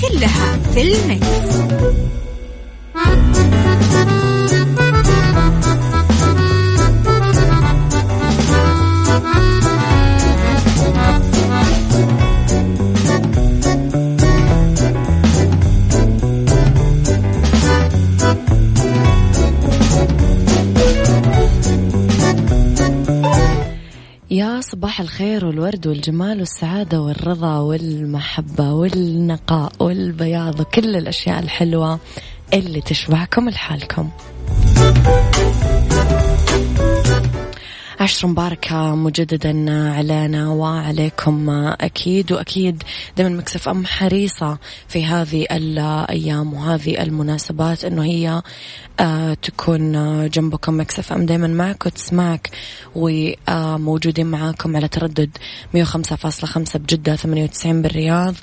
[0.00, 1.54] كلها في المكس.
[24.74, 31.98] صباح الخير والورد والجمال والسعادة والرضا والمحبة والنقاء والبياض وكل الأشياء الحلوة
[32.54, 34.10] اللي تشبعكم لحالكم.
[38.04, 42.82] عشر مباركة مجددا علينا وعليكم أكيد وأكيد
[43.16, 48.42] دائما Mix FM حريصة في هذه الأيام وهذه المناسبات أنه هي
[49.00, 49.92] آه، تكون
[50.28, 52.50] جنبكم Mix FM دائما معك وتسمعك
[52.94, 55.30] وموجودين معاكم على تردد
[55.76, 58.34] 105.5 بجدة 98 بالرياض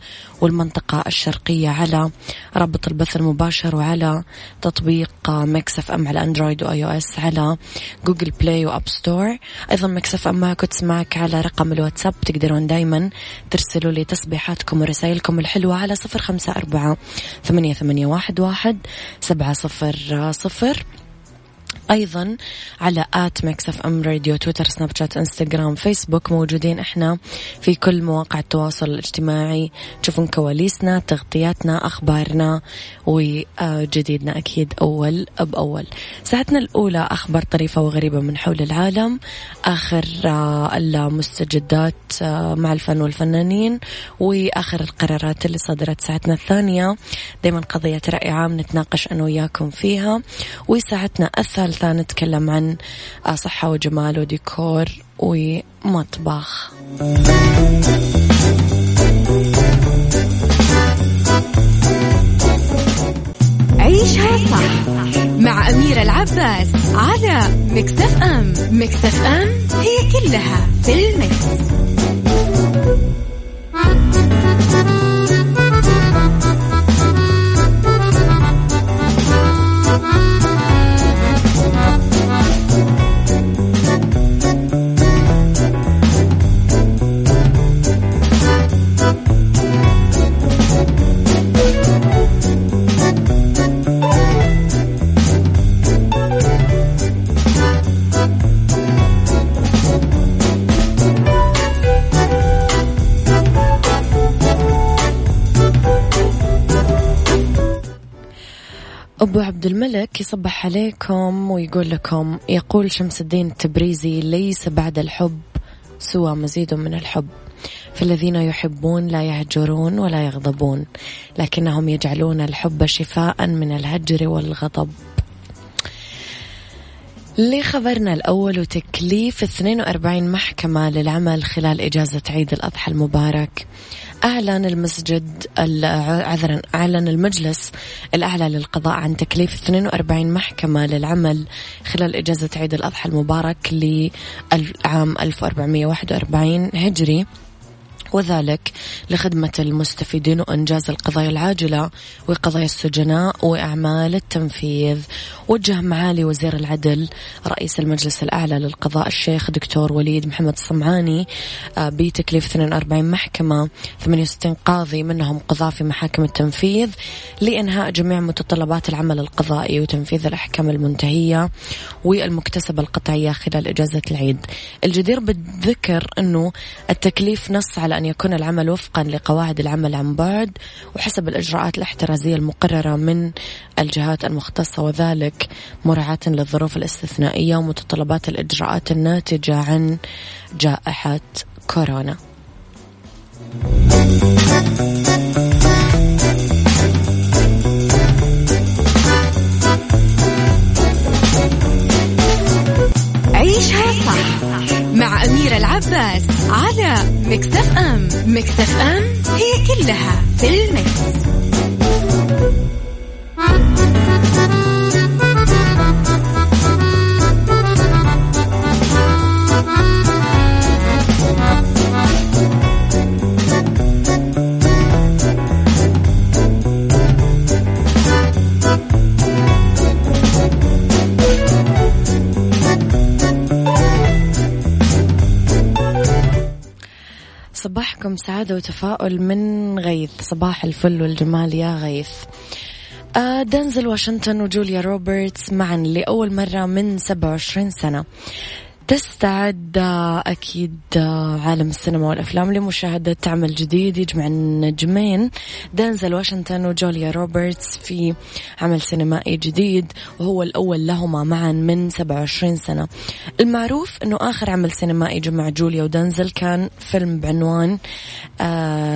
[0.41, 2.09] والمنطقة الشرقية على
[2.55, 4.23] رابط البث المباشر وعلى
[4.61, 7.57] تطبيق Mix FM على Android و iOS على
[8.05, 9.37] Google Play و App Store.
[9.71, 13.09] أيضا Mix FM معك وتسمعك على رقم الواتساب تقدرون دايما
[13.51, 16.97] ترسلوا لي تصبيحاتكم ورسائلكم الحلوة على صفر خمسة أربعة
[17.43, 18.77] ثمانية, ثمانية واحد, واحد
[19.19, 20.85] سبعة صفر صفر.
[21.91, 22.37] أيضا
[22.81, 27.17] على at Mix FM Radio تويتر سناب شات إنستغرام فيسبوك موجودين إحنا
[27.61, 29.71] في كل مواقع التواصل الاجتماعي.
[30.03, 32.61] تشوفون كواليسنا تغطياتنا أخبارنا
[33.05, 35.87] وجديدنا أكيد أول بأول.
[36.23, 39.19] ساعتنا الأولى أخبار طريفة وغريبة من حول العالم.
[39.65, 40.05] آخر
[40.77, 41.93] المستجدات
[42.53, 43.79] مع الفن والفنانين.
[44.19, 46.95] وآخر القرارات اللي صدرت ساعتنا الثانية.
[47.43, 50.21] دايما قضية رأي عام نتناقش أنا وياكم فيها.
[50.67, 52.75] وساعتنا الثالثة نتكلم عن
[53.35, 54.85] صحة وجمال وديكور
[55.19, 56.71] ومطبخ
[63.79, 64.87] عيشها صح
[65.39, 69.47] مع أميرة العباس على مكتف أم مكتف أم
[69.79, 71.71] هي كلها في المكس.
[109.21, 115.39] أبو عبد الملك يصبح عليكم ويقول لكم يقول شمس الدين التبريزي ليس بعد الحب
[115.99, 117.27] سوى مزيد من الحب.
[117.93, 120.85] فالذين يحبون لا يهجرون ولا يغضبون
[121.39, 124.89] لكنهم يجعلون الحب شفاء من الهجر والغضب.
[127.37, 133.67] لخبرنا الأول وتكليف 42 محكمة للعمل خلال إجازة عيد الأضحى المبارك.
[134.23, 135.45] أعلن المسجد
[136.27, 137.71] عذرا أعلن المجلس
[138.13, 141.47] الأعلى للقضاء عن تكليف 42 محكمة للعمل
[141.85, 147.25] خلال إجازة عيد الأضحى المبارك لعام 1441 هجري.
[148.13, 148.71] وذلك
[149.09, 151.89] لخدمة المستفيدين وإنجاز القضايا العاجلة
[152.27, 154.99] وقضايا السجناء وأعمال التنفيذ
[155.47, 157.09] وجه معالي وزير العدل
[157.47, 161.27] رئيس المجلس الأعلى للقضاء الشيخ دكتور وليد محمد الصمعاني
[161.77, 166.89] آه، بتكليف 42 محكمة 68 قاضي منهم قضاة في محاكم التنفيذ
[167.41, 171.49] لإنهاء جميع متطلبات العمل القضائي وتنفيذ الأحكام المنتهية
[172.03, 174.37] والمكتسبة القطعية خلال إجازة العيد.
[174.83, 176.51] الجدير بالذكر أنه
[176.89, 180.57] التكليف نص على أن يكون العمل وفقا لقواعد العمل عن بعد
[180.95, 183.31] وحسب الإجراءات الاحترازية المقررة من
[183.79, 185.30] الجهات المختصة وذلك
[185.85, 189.97] مراعاة للظروف الاستثنائية ومتطلبات الإجراءات الناتجة عن
[190.59, 191.19] جائحة
[191.67, 192.17] كورونا.
[203.33, 203.71] عيش
[204.93, 206.95] مع أميرة العباس على
[207.25, 209.03] مكتف أم مكتف أم
[209.35, 211.80] هي كلها في المكس.
[238.27, 240.11] سعادة وتفاؤل من غيث.
[240.21, 242.09] صباح الفل والجمال يا غيث.
[243.17, 248.05] آه دنزل واشنطن وجوليا روبرتس معا لأول مرة من 27 سنة.
[248.87, 249.77] تستعد
[250.25, 250.79] أكيد
[251.45, 255.31] عالم السينما والأفلام لمشاهدة عمل جديد يجمع النجمين
[255.73, 258.13] دانزل واشنطن وجوليا روبرتس في
[258.61, 262.87] عمل سينمائي جديد وهو الأول لهما معا من 27 سنة.
[263.39, 267.77] المعروف أنه آخر عمل سينمائي جمع جوليا ودانزل كان فيلم بعنوان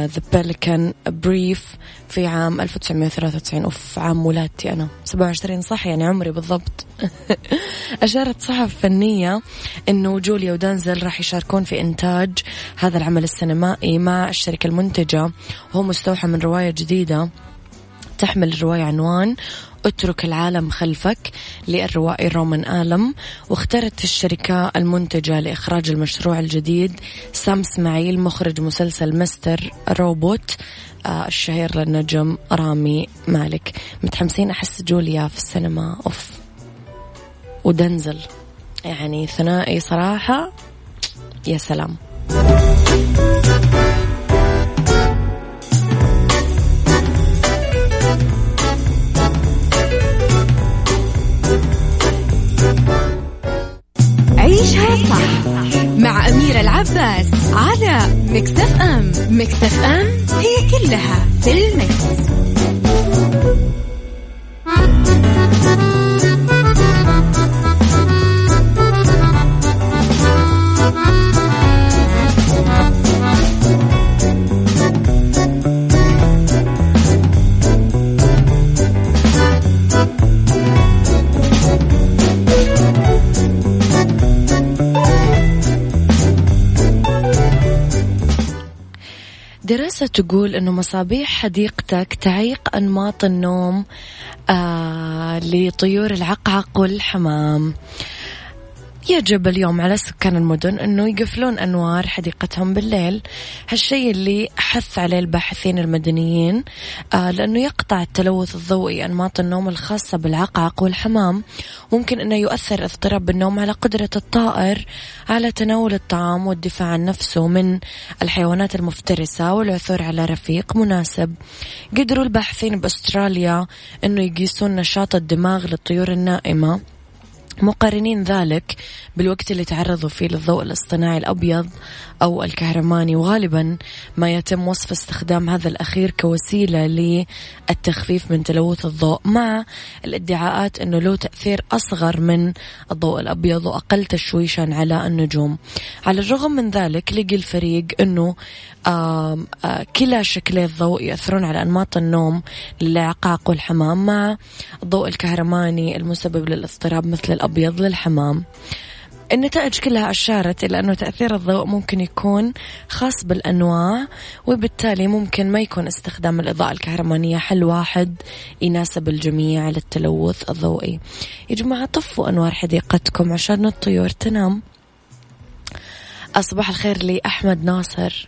[0.06, 1.76] The Pelican Brief
[2.10, 4.88] في عام 1993 وفي عام ولادتي أنا.
[5.06, 6.86] 27 صح يعني عمري بالضبط.
[8.04, 9.42] أشارت صحف فنية
[9.90, 12.40] أنه جوليا ودانزل راح يشاركون في إنتاج
[12.76, 15.32] هذا العمل السينمائي مع الشركة المنتجة.
[15.74, 17.30] وهو مستوحى من رواية جديدة
[18.18, 19.36] تحمل الرواية عنوان
[19.86, 21.32] اترك العالم خلفك
[21.68, 23.16] للروائي رومان آلم.
[23.50, 27.00] واختارت الشركة المنتجة لإخراج المشروع الجديد
[27.34, 30.56] سام إسماعيل مخرج مسلسل مستر روبوت
[31.06, 33.76] آه الشهير للنجم رامي مالك.
[34.04, 35.98] متحمسين أحس جوليا في السينما.
[36.06, 36.32] أوف.
[37.64, 38.18] ودنزل
[38.86, 40.52] يعني ثنائي صراحة
[41.48, 41.96] يا سلام
[54.38, 55.46] عيشها صح
[55.98, 58.00] مع أميرة العباس على
[58.30, 60.08] مكتف أم مكتف أم
[60.40, 62.55] هي كلها في المكس.
[90.16, 93.86] تقول أنه مصابيح حديقتك تعيق أنماط النوم
[94.50, 97.74] آه لطيور العقعق والحمام.
[99.10, 103.22] يجب اليوم على سكان المدن أنه يقفلون أنوار حديقتهم بالليل.
[103.70, 106.64] هالشيء اللي حث عليه الباحثين المدنيين
[107.14, 111.44] آه لأنه يقطع التلوث الضوئي أنماط النوم الخاصة بالعقعق والحمام.
[111.94, 114.86] ممكن أنه يؤثر اضطراب النوم على قدرة الطائر
[115.30, 117.80] على تناول الطعام والدفاع عن نفسه من
[118.22, 121.36] الحيوانات المفترسة والعثور على رفيق مناسب.
[121.98, 123.68] قدروا الباحثين بأستراليا
[124.04, 126.95] أنه يقيسون نشاط الدماغ للطيور النائمة.
[127.62, 128.76] مقارنين ذلك
[129.18, 131.70] بالوقت اللي تعرضوا فيه للضوء الاصطناعي الأبيض
[132.22, 133.16] أو الكهرماني.
[133.16, 133.78] وغالبا
[134.18, 139.66] ما يتم وصف استخدام هذا الأخير كوسيلة للتخفيف من تلوث الضوء مع
[140.06, 142.54] الادعاءات أنه له تأثير أصغر من
[142.92, 145.58] الضوء الأبيض وأقل تشويشا على النجوم.
[146.06, 148.36] على الرغم من ذلك لقي الفريق أنه
[149.96, 152.42] كلا شكلي الضوء يأثرون على أنماط النوم
[152.82, 154.38] للعقاق والحمام مع
[154.84, 158.44] الضوء الكهرماني المسبب للاضطراب مثل الأبيض للحمام.
[159.32, 162.54] النتائج كلها أشارت إلى أنه تأثير الضوء ممكن يكون
[162.90, 164.08] خاص بالأنواع
[164.48, 168.16] وبالتالي ممكن ما يكون استخدام الإضاءة الكهرمانية حل واحد
[168.62, 171.00] يناسب الجميع للتلوث الضوئي.
[171.50, 174.62] يا جماعة طفوا أنوار حديقتكم عشان الطيور تنام.
[176.40, 178.28] صباح الخير لأحمد ناصر.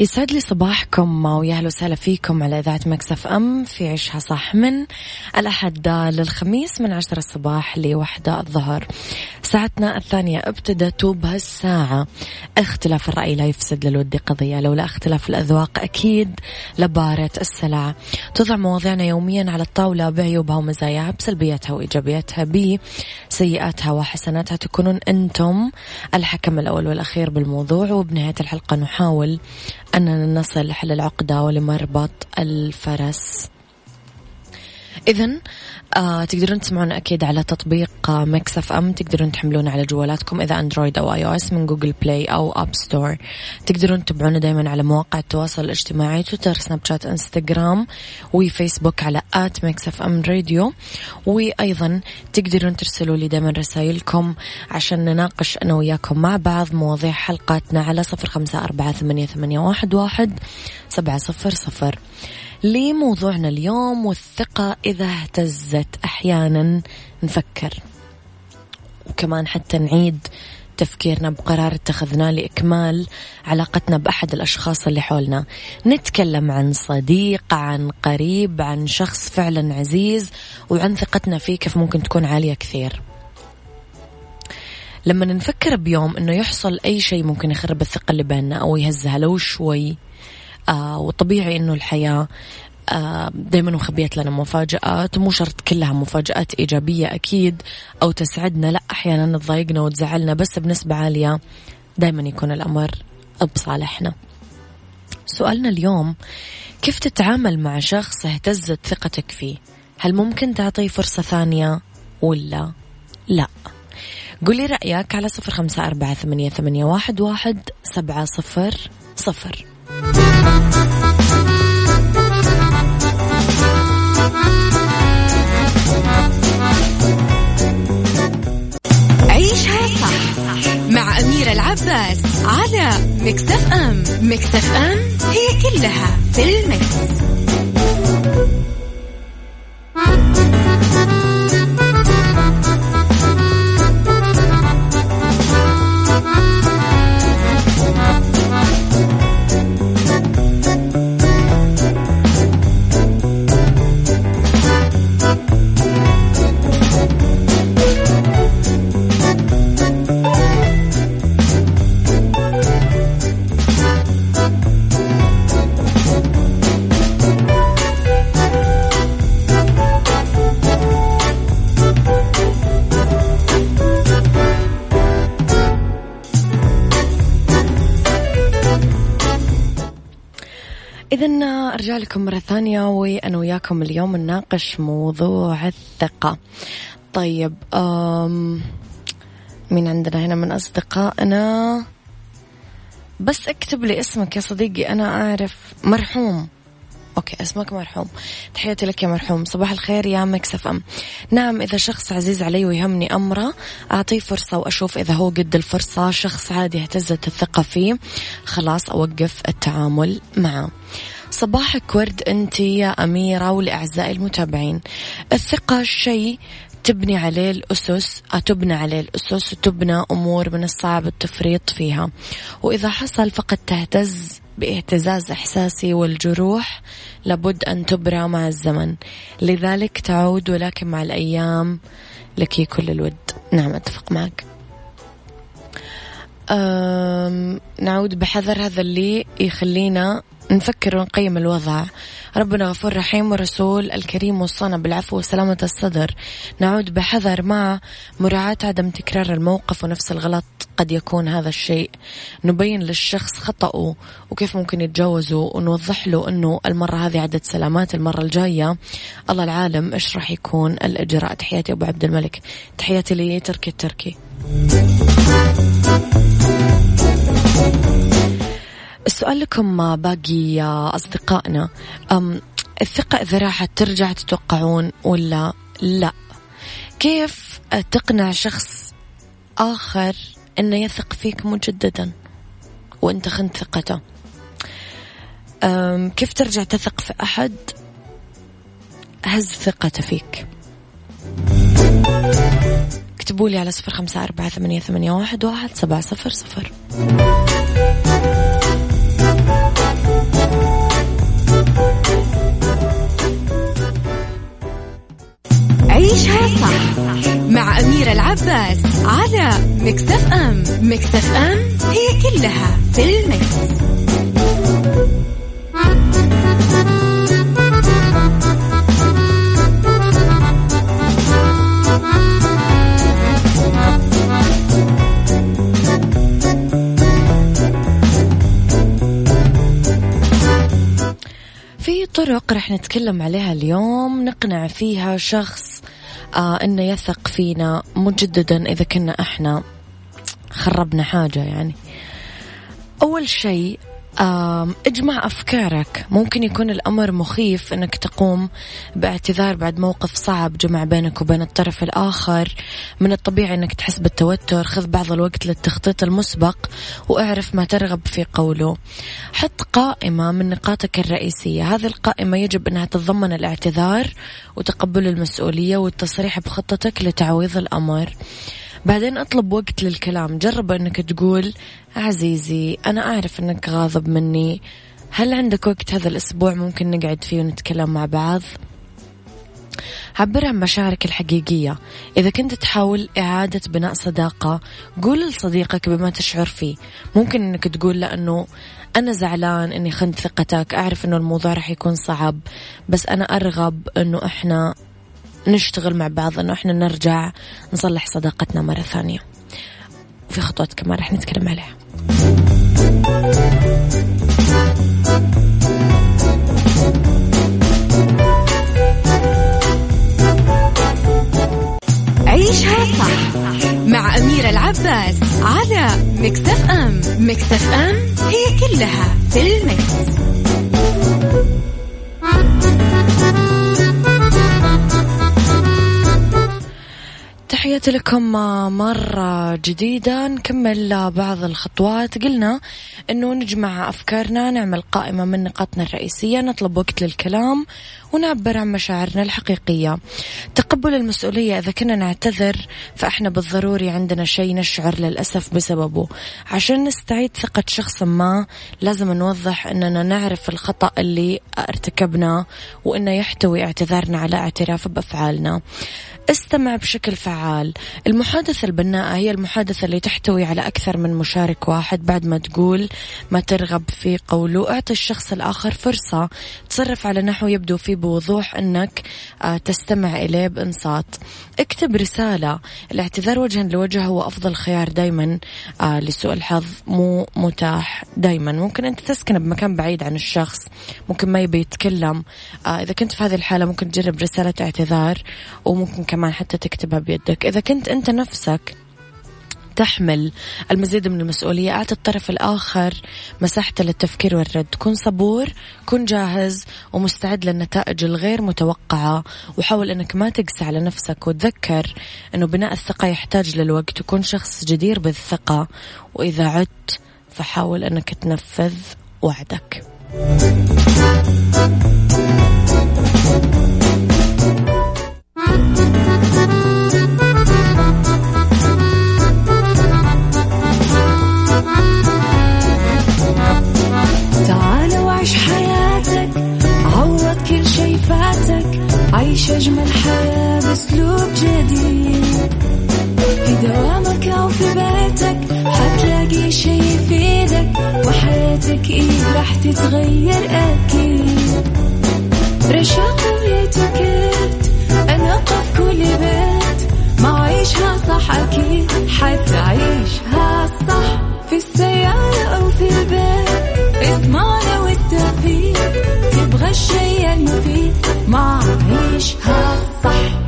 [0.00, 4.86] يسعد لي صباحكم ويا أهلا وسهلا فيكم على إذاعة مكسف أم في عشها صح من
[5.36, 8.86] الأحد للخميس من عشرة الصباح لوحدة الظهر.
[9.50, 12.06] ساعتنا الثانية ابتدت بهالساعة.
[12.58, 16.40] اختلاف الرأي لا يفسد للود قضية لولا اختلاف الأذواق أكيد
[16.78, 17.94] لبارة السلع.
[18.34, 22.46] توضع مواضيعنا يوميا على الطاولة بعيوبها ومزاياها بسلبياتها وإيجابياتها
[23.30, 24.56] بسيئاتها وحسناتها.
[24.56, 25.70] تكونون أنتم
[26.14, 29.40] الحكم الأول والأخير بالموضوع وبنهاية الحلقة نحاول
[29.94, 33.48] أننا نصل لحل العقدة ولمربط الفرس.
[35.08, 35.30] إذا
[35.96, 38.92] آه تقدرون تسمعون أكيد على تطبيق آه Mix FM.
[38.92, 43.16] تقدرون تحملونه على جوالاتكم إذا Android أو iOS من Google Play أو App Store
[43.66, 47.86] تقدرون تتابعونا دايما على مواقع التواصل الاجتماعي تويتر سناب شات إنستغرام
[48.32, 50.72] وفيسبوك على at Mix FM Radio.
[51.26, 52.00] وأيضا
[52.32, 54.34] تقدرون ترسلوا لي دايما رسائلكم
[54.70, 60.38] عشان نناقش أنا وياكم مع بعض مواضيع حلقاتنا على صفر خمسة أربعة ثمانية, واحد, واحد
[60.88, 61.98] سبعة صفر صفر.
[62.64, 66.82] لموضوعنا اليوم والثقة إذا اهتزت أحيانا
[67.22, 67.74] نفكر.
[69.06, 70.18] وكمان حتى نعيد
[70.76, 73.06] تفكيرنا بقرار اتخذناه لإكمال
[73.46, 75.44] علاقتنا بأحد الأشخاص اللي حولنا.
[75.86, 80.30] نتكلم عن صديق عن قريب عن شخص فعلا عزيز
[80.70, 83.02] وعن ثقتنا فيه كيف ممكن تكون عالية كثير.
[85.06, 89.36] لما نفكر بيوم إنه يحصل أي شيء ممكن يخرب الثقة اللي بيننا أو يهزها لو
[89.36, 89.96] شوي
[90.68, 92.28] آه وطبيعي إنه الحياة
[92.88, 97.62] آه دايما مخبيت لنا مفاجآت مو شرط كلها مفاجآت إيجابية أكيد
[98.02, 101.40] أو تسعدنا لا أحيانا تضايقنا وتزعلنا بس بنسبة عالية
[101.98, 102.90] دايما يكون الأمر
[103.54, 104.14] بصالحنا.
[105.26, 106.14] سؤالنا اليوم
[106.82, 109.56] كيف تتعامل مع شخص اهتزت ثقتك فيه؟
[109.98, 111.80] هل ممكن تعطيه فرصة ثانية
[112.22, 112.72] ولا
[113.28, 113.46] لا؟
[114.46, 119.67] قولي رأيك على صفر خمسة أربعة ثمانية, ثمانية واحد, واحد سبعة صفر صفر.
[131.68, 134.98] العباس على مكتف أم مكتف أم
[135.30, 136.94] هي كلها في المكس.
[181.18, 186.38] إذا أرجع لكم مرة ثانية وأنا وياكم اليوم نناقش موضوع الثقة.
[187.12, 188.60] طيب أم
[189.70, 191.84] مين عندنا هنا من أصدقائنا؟
[193.20, 196.48] بس اكتب لي اسمك يا صديقي أنا أعرف مرحوم.
[197.18, 198.08] okay اسمك مرحوم.
[198.54, 199.44] تحياتي لك يا مرحوم.
[199.44, 200.82] صباح الخير يا Mix FM.
[201.30, 203.54] نعم إذا شخص عزيز علي ويهمني أمره
[203.92, 206.10] أعطيه فرصة وأشوف إذا هو قد الفرصة.
[206.10, 207.98] شخص عادي اهتزت الثقة فيه.
[208.44, 210.70] خلاص أوقف التعامل معه.
[211.30, 214.80] صباحك ورد أنت يا أميرة ولأعزائي المتابعين.
[215.32, 216.38] الثقة شيء
[216.84, 222.10] تبني عليه الأسس تبنى عليه الأسس وتبنى أمور من الصعب التفريط فيها.
[222.62, 226.82] وإذا حصل فقد تهتز باهتزاز إحساسي والجروح
[227.24, 228.94] لابد أن تبرى مع الزمن.
[229.42, 231.80] لذلك تعود ولكن مع الأيام
[232.38, 233.16] لك كل الود.
[233.52, 234.44] نعم أتفق معك.
[237.80, 241.84] نعود بحذر هذا اللي يخلينا نفكر ونقيم الوضع.
[242.36, 246.14] ربنا غفور رحيم ورسول الكريم وصانا بالعفو وسلامة الصدر.
[246.60, 247.80] نعود بحذر مع
[248.20, 250.44] مراعاة عدم تكرار الموقف ونفس الغلط
[250.76, 251.90] قد يكون هذا الشيء.
[252.44, 253.94] نبين للشخص خطأه
[254.30, 258.76] وكيف ممكن يتجاوزه ونوضح له أنه المرة هذه عدد سلامات المرة الجاية
[259.30, 261.34] الله العالم إيش راح يكون الإجراء.
[261.34, 262.40] تحياتي أبو عبد الملك.
[262.78, 264.16] تحياتي لي تركي التركي.
[269.08, 270.62] السؤال لكم باقي
[270.94, 271.68] أصدقائنا.
[272.82, 276.12] الثقة إذا راحت ترجع تتوقعون ولا لا؟
[276.98, 277.60] كيف
[277.90, 278.94] تقنع شخص
[279.58, 280.16] آخر
[280.58, 282.12] أنه يثق فيك مجددا
[283.02, 284.00] وأنت خنت ثقته؟
[286.16, 287.52] كيف ترجع تثق في أحد
[289.24, 290.46] هز ثقته فيك؟
[293.16, 296.72] اكتبوا لي على صفر خمسة أربعة ثمانية, ثمانية واحد, واحد سبعة صفر صفر.
[306.12, 306.98] عيشها صح
[307.48, 309.50] مع أميرة العباس على
[309.80, 311.58] مكتف أم مكتف أم
[311.90, 313.78] هي كلها في المكس.
[331.78, 335.77] في طرق رح نتكلم عليها اليوم نقنع فيها شخص
[336.36, 339.62] آه إنه يثق فينا مجددا إذا كنا إحنا
[340.50, 341.74] خربنا حاجة يعني.
[343.02, 343.80] أول شيء
[344.20, 346.06] اجمع أفكارك.
[346.10, 348.48] ممكن يكون الأمر مخيف أنك تقوم
[348.96, 352.54] باعتذار بعد موقف صعب جمع بينك وبين الطرف الآخر.
[353.00, 354.64] من الطبيعي أنك تحس بالتوتر.
[354.64, 356.56] خذ بعض الوقت للتخطيط المسبق
[357.08, 358.76] واعرف ما ترغب في قوله.
[359.32, 361.74] حط قائمة من نقاطك الرئيسية.
[361.74, 364.14] هذه القائمة يجب أنها تتضمن الاعتذار
[364.56, 368.12] وتقبل المسؤولية والتصريح بخطتك لتعويض الأمر.
[368.86, 370.38] بعدين أطلب وقت للكلام.
[370.38, 371.54] جرب إنك تقول
[371.96, 374.62] عزيزي أنا أعرف إنك غاضب مني.
[375.10, 378.42] هل عندك وقت هذا الأسبوع ممكن نقعد فيه ونتكلم مع بعض؟
[380.18, 381.78] عبر عن مشاعرك الحقيقية.
[382.16, 384.60] إذا كنت تحاول إعادة بناء صداقة
[385.02, 386.76] قول لصديقك بما تشعر فيه.
[387.16, 388.46] ممكن أنك تقول له أنه
[388.96, 390.74] أنا زعلان أني خنت ثقتك.
[390.74, 392.40] أعرف أنه الموضوع رح يكون صعب
[392.88, 394.74] بس أنا أرغب أنه إحنا
[395.48, 397.32] نشتغل مع بعض إنه إحنا نرجع
[397.72, 399.18] نصلح صداقتنا مرة ثانية.
[400.30, 401.74] وفي خطوات كمان رح نتكلم عليها.
[412.26, 413.36] عيشها صح
[413.86, 417.00] مع أميرة العباس على مكتف أم.
[417.18, 417.96] مكتف أم
[418.28, 420.18] هي كلها في المكس.
[427.58, 428.32] تحياتي لكم
[428.78, 430.28] مرة جديدة.
[430.28, 432.24] نكمل بعض الخطوات.
[432.24, 432.60] قلنا
[433.10, 437.66] أنه نجمع أفكارنا نعمل قائمة من نقاطنا الرئيسية نطلب وقت للكلام
[438.12, 439.98] ونعبر عن مشاعرنا الحقيقية.
[440.54, 442.56] تقبل المسؤولية إذا كنا نعتذر
[442.96, 446.08] فإحنا بالضروري عندنا شيء نشعر للأسف بسببه.
[446.50, 448.46] عشان نستعيد ثقة شخص ما
[448.80, 452.46] لازم نوضح أننا نعرف الخطأ اللي ارتكبناه
[452.84, 455.60] وأنه يحتوي اعتذارنا على اعتراف بأفعالنا.
[456.30, 457.74] استمع بشكل فعال.
[458.06, 462.88] المحادثة البناءة هي المحادثة اللي تحتوي على أكثر من مشارك واحد بعد ما تقول
[463.30, 464.70] ما ترغب في قوله.
[464.70, 466.28] أعطي الشخص الآخر فرصة
[466.70, 469.02] تصرف على نحو يبدو فيه بوضوح أنك
[469.42, 471.16] آه، تستمع إليه بإنصات.
[471.60, 472.58] اكتب رسالة.
[472.92, 475.38] الاعتذار وجها لوجه هو أفضل خيار دايما
[475.80, 476.66] آه، لسوء الحظ.
[476.86, 478.52] مو متاح دايما.
[478.52, 480.58] ممكن أنت تسكن بمكان بعيد عن الشخص.
[481.08, 482.24] ممكن ما يبي يتكلم.
[482.66, 485.22] آه، إذا كنت في هذه الحالة ممكن تجرب رسالة اعتذار.
[485.64, 487.46] وممكن كمان حتى تكتبها بيدك.
[487.46, 488.76] إذا كنت أنت نفسك
[489.76, 490.32] تحمل
[490.70, 492.94] المزيد من المسؤولية أعطي الطرف الآخر
[493.40, 494.66] مساحته للتفكير والرد.
[494.78, 495.48] كن صبور
[495.86, 499.24] كن جاهز ومستعد للنتائج الغير متوقعة
[499.56, 501.26] وحاول أنك ما تقسى على نفسك.
[501.26, 501.94] وتذكر
[502.34, 504.00] أنه بناء الثقة يحتاج للوقت.
[504.00, 505.68] وكن شخص جدير بالثقة.
[506.14, 507.00] وإذا عدت
[507.30, 508.74] فحاول أنك تنفذ
[509.22, 509.84] وعدك.
[530.78, 532.54] بأسلوب جديد.
[533.46, 537.70] في دوامك أو في بيتك حتلاقي شي يفيدك
[538.06, 541.66] وحياتك إيه راح تتغير أكيد.
[542.70, 544.70] رشاق ويتوكيت
[545.08, 546.90] أنا قف كل بيت.
[547.20, 551.20] ما عيشها صح أكيد حتعيشها صح.
[551.50, 555.92] في السيارة أو في البيت إضمعنا والتوفيق.
[556.32, 557.92] تبغى الشيء المفيد
[558.28, 558.60] ما
[558.90, 560.47] عيشها صح.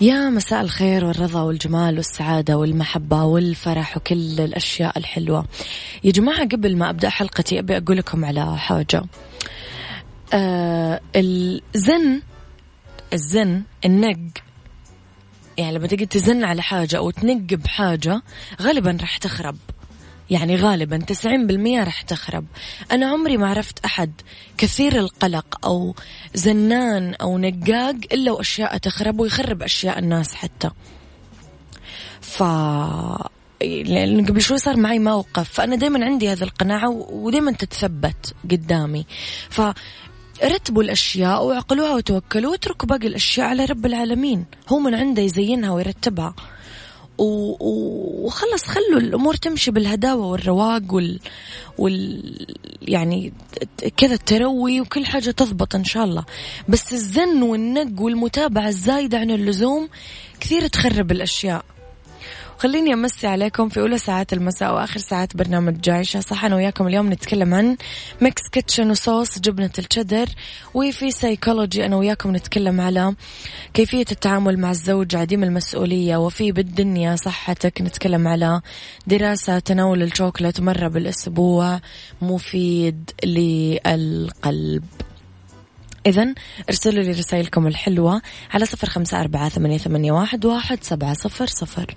[0.00, 5.46] يا مساء الخير والرضا والجمال والسعادة والمحبة والفرح وكل الأشياء الحلوة.
[6.04, 9.04] يا جماعة قبل ما أبدأ حلقتي أبي أقول لكم على حاجة.
[10.32, 12.22] آه الزن
[13.12, 14.18] الزن النق.
[15.58, 18.22] يعني لما تجي تزن على حاجة أو تنق بحاجة
[18.62, 19.56] غالبا راح تخرب.
[20.30, 22.44] يعني غالبا 90% راح تخرب.
[22.92, 24.12] أنا عمري ما عرفت أحد
[24.58, 25.94] كثير القلق أو
[26.34, 30.70] زنان أو نقاق إلا وأشياء تخرب ويخرب أشياء الناس حتى.
[32.20, 32.42] ف
[33.62, 35.52] لأن قبل شوي صار معي موقف.
[35.52, 39.06] فأنا دايما عندي هذه القناعة ودايما تتثبت قدامي.
[39.50, 39.60] ف
[40.44, 44.44] رتبوا الأشياء وعقلوها وتوكلوا واتركوا باقي الأشياء على رب العالمين.
[44.68, 46.34] هو من عنده يزينها ويرتبها.
[47.18, 51.20] وخلص خلوا الأمور تمشي بالهداوة والرواق وال,
[51.78, 52.46] وال
[52.82, 53.32] يعني
[53.96, 56.24] كذا التروي وكل حاجة تضبط إن شاء الله.
[56.68, 59.88] بس الزن والنق والمتابعة الزايدة عن اللزوم
[60.40, 61.64] كثير تخرب الأشياء.
[62.58, 67.12] خليني أمسي عليكم في أولى ساعات المساء وآخر ساعات برنامج عيشها صح أنا وياكم اليوم
[67.12, 67.76] نتكلم عن
[68.20, 70.26] Mix Kitchen وصوص جبنة الشدر
[70.74, 73.14] وفي سيكولوجي أنا وياكم نتكلم على
[73.74, 77.80] كيفية التعامل مع الزوج عديم المسؤولية وفي بالدنيا صحتك.
[77.80, 78.60] نتكلم على
[79.06, 81.80] دراسة تناول الشوكولات مرة بالأسبوع
[82.22, 84.84] مفيد للقلب.
[86.06, 86.34] إذا
[86.68, 91.96] ارسلوا لي رسائلكم الحلوة على صفر خمسة أربعة ثمانية, واحد سبعة صفر صفر.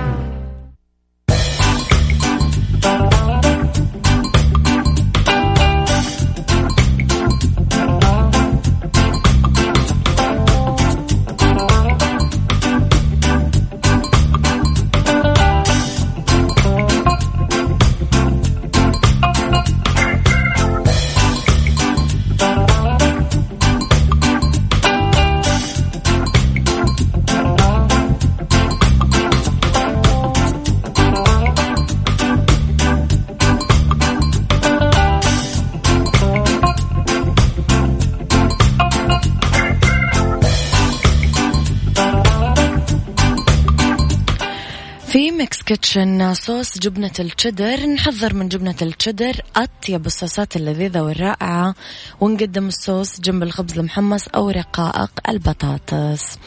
[45.51, 51.75] Kitchen صوص جبنة الشدر نحضر من جبنة الشدر أطيب الصوصات اللذيذة والرائعة.
[52.21, 56.37] ونقدم الصوص جنب الخبز المحمص أو رقائق البطاطس.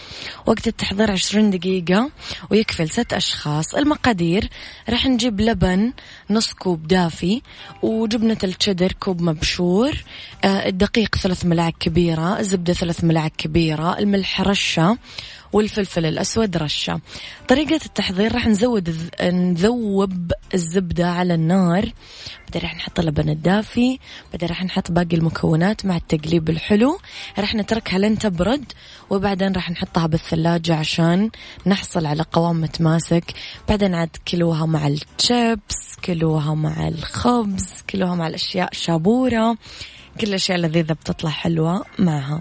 [0.47, 2.11] وقت التحضير عشرين دقيقة
[2.51, 3.75] ويكفي لست أشخاص.
[3.75, 4.49] المقادير
[4.89, 5.93] راح نجيب لبن
[6.31, 7.43] نص كوب دافي
[7.83, 10.05] وجبنة الشدر كوب مبشور.
[10.45, 14.99] آه، الدقيق ثلاث ملاعق كبيرة الزبدة ثلاث ملاعق كبيرة الملح رشة
[15.55, 17.01] والفلفل الأسود رشة.
[17.49, 21.93] طريقة التحضير راح نزود نذوب الزبدة على النار.
[22.45, 23.99] بعدين راح نحط اللبن الدافي.
[24.33, 26.99] بعدين راح نحط باقي المكونات مع التقليب الحلو.
[27.39, 28.65] راح نتركها لين تبرد.
[29.11, 31.31] وبعدين راح نحطها بالثلاجة عشان
[31.67, 33.25] نحصل على قوام متماسك.
[33.69, 39.57] بعدين عاد كلوها مع الشيبس كلوها مع الخبز كلوها مع الأشياء شابورة.
[40.21, 42.41] كل الأشياء اللذيذة بتطلع حلوة معها.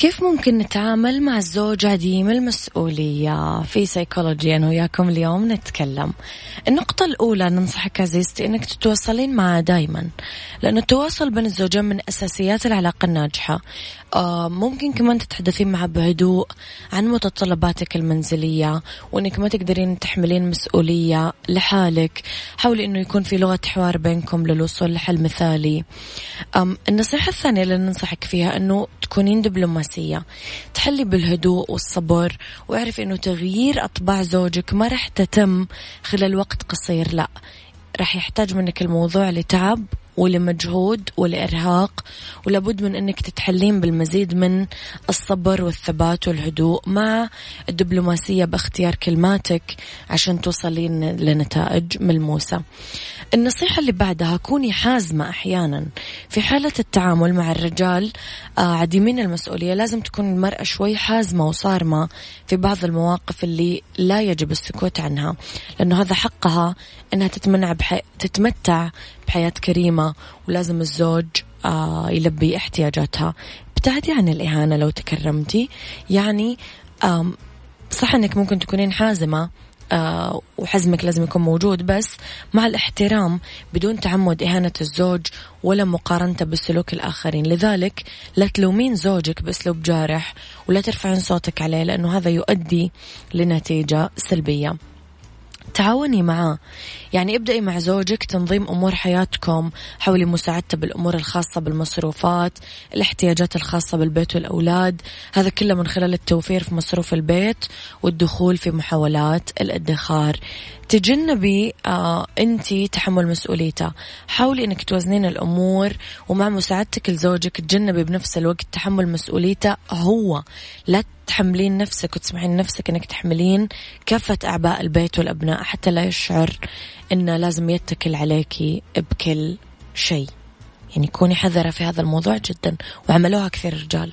[0.00, 6.12] كيف ممكن نتعامل مع الزوج عديم المسؤولية في سيكولوجي أنا وياكم اليوم نتكلم.
[6.68, 10.08] النقطة الأولى ننصحك عزيزتي أنك تتواصلين معه دايما
[10.62, 13.60] لأن التواصل بين الزوجين من أساسيات العلاقة الناجحة.
[14.14, 16.46] آه، ممكن كمان تتحدثين معه بهدوء
[16.92, 18.82] عن متطلباتك المنزلية
[19.12, 22.22] وإنك ما تقدرين تحملين مسؤولية لحالك.
[22.56, 25.84] حاولي إنه يكون في لغة حوار بينكم للوصول لحل مثالي.
[26.88, 29.89] النصيحة الثانية اللي ننصحك فيها إنه تكونين دبلوماسية.
[30.74, 32.36] تحلي بالهدوء والصبر
[32.68, 35.66] واعرفي إنه تغيير أطباع زوجك ما راح تتم
[36.02, 37.28] خلال وقت قصير لا.
[38.00, 39.84] راح يحتاج منك الموضوع لتعب
[40.20, 42.04] ولمجهود ولإرهاق
[42.46, 44.66] ولابد من أنك تتحلين بالمزيد من
[45.08, 47.28] الصبر والثبات والهدوء مع
[47.68, 49.62] الدبلوماسية باختيار كلماتك
[50.10, 52.62] عشان توصلين لنتائج ملموسة.
[53.34, 55.86] النصيحة اللي بعدها كوني حازمة أحيانا
[56.28, 58.12] في حالة التعامل مع الرجال
[58.58, 62.08] آه، عديمين المسؤولية لازم تكون المرأة شوي حازمة وصارمة
[62.46, 65.36] في بعض المواقف اللي لا يجب السكوت عنها
[65.78, 66.74] لأنه هذا حقها
[67.14, 68.00] أنها تتمنع بحي...
[68.18, 68.90] تتمتع
[69.26, 70.09] بحياة كريمة
[70.48, 71.26] ولازم الزوج
[71.64, 73.34] آه، يلبي احتياجاتها.
[73.76, 75.68] ابتعدي عن الإهانة لو تكرمتي.
[76.10, 76.58] يعني
[77.90, 79.50] صح أنك ممكن تكونين حازمة
[79.92, 82.16] آه وحزمك لازم يكون موجود بس
[82.54, 83.40] مع الاحترام
[83.74, 85.20] بدون تعمد إهانة الزوج
[85.62, 87.46] ولا مقارنته بسلوك الآخرين.
[87.46, 88.02] لذلك
[88.36, 90.34] لا تلومين زوجك بأسلوب جارح
[90.68, 92.92] ولا ترفعين صوتك عليه لأنه هذا يؤدي
[93.34, 94.76] لنتيجة سلبية.
[95.74, 96.58] تعاوني معاه
[97.12, 102.58] يعني ابدأي مع زوجك تنظيم أمور حياتكم حاولي مساعدته بالأمور الخاصة بالمصروفات
[102.94, 105.02] الاحتياجات الخاصة بالبيت والأولاد.
[105.32, 107.64] هذا كله من خلال التوفير في مصروف البيت
[108.02, 110.36] والدخول في محاولات الادخار.
[110.90, 113.92] تجنبي آه انت تحمل مسؤوليته.
[114.28, 115.92] حاولي انك توزنين الأمور
[116.28, 120.42] ومع مساعدتك لزوجك تجنبي بنفس الوقت تحمل مسؤوليته هو.
[120.86, 123.68] لا تحملين نفسك وتسمحين نفسك انك تحملين
[124.06, 126.58] كافة أعباء البيت والأبناء حتى لا يشعر
[127.12, 129.56] انه لازم يتكل عليكي بكل
[129.94, 130.28] شيء.
[130.96, 132.76] يعني كوني حذرة في هذا الموضوع جدا
[133.08, 134.12] وعملوها كثير رجال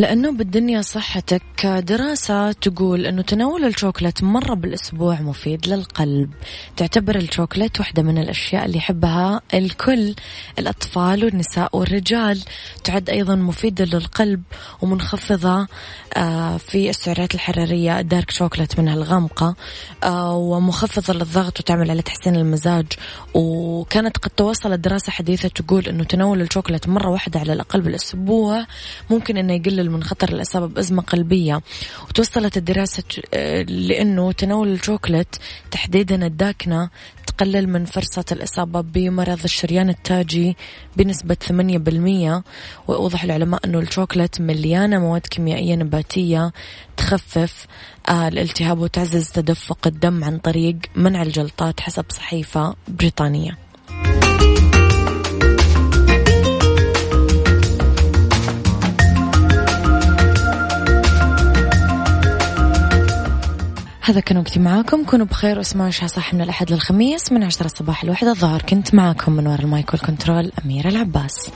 [0.00, 6.30] لأنه بالدنيا صحتك دراسة تقول أنه تناول الشوكولات مرة بالأسبوع مفيد للقلب.
[6.76, 10.14] تعتبر الشوكولات واحدة من الأشياء اللي يحبها الكل
[10.58, 12.42] الأطفال والنساء والرجال.
[12.84, 14.42] تعد أيضا مفيدة للقلب
[14.82, 15.66] ومنخفضة
[16.16, 19.54] آه، في السعرات الحرارية الدارك شوكولات منها الغامقة
[20.04, 22.86] آه، ومخفضة للضغط وتعمل على تحسين المزاج.
[23.34, 28.66] وكانت قد توصلت دراسة حديثة تقول أنه تناول الشوكولات مرة واحدة على الأقل بالأسبوع
[29.10, 31.60] ممكن أنه يقلل من خطر الإصابة بأزمة قلبية.
[32.08, 33.02] وتوصلت الدراسة
[33.34, 35.36] آه، لأنه تناول الشوكولات
[35.70, 36.90] تحديدا الداكنة
[37.26, 40.56] تقلل من فرصة الإصابة بمرض الشريان التاجي
[40.96, 42.42] بنسبة 8%
[42.88, 46.52] وأوضح العلماء أنه الشوكولات مليانة مواد كيميائية نباتية
[46.96, 47.66] تخفف
[48.08, 53.69] آه، الالتهاب وتعزز تدفق الدم عن طريق منع الجلطات حسب صحيفة بريطانية.
[64.10, 65.04] هذا كان وقتي معاكم.
[65.04, 68.62] كونوا بخير واسمعوا عشاء صح من الأحد للخميس من عشرة الصباح الواحدة الظهر.
[68.62, 71.50] كنت معاكم من وراء المايك والكنترول أميرة العباس.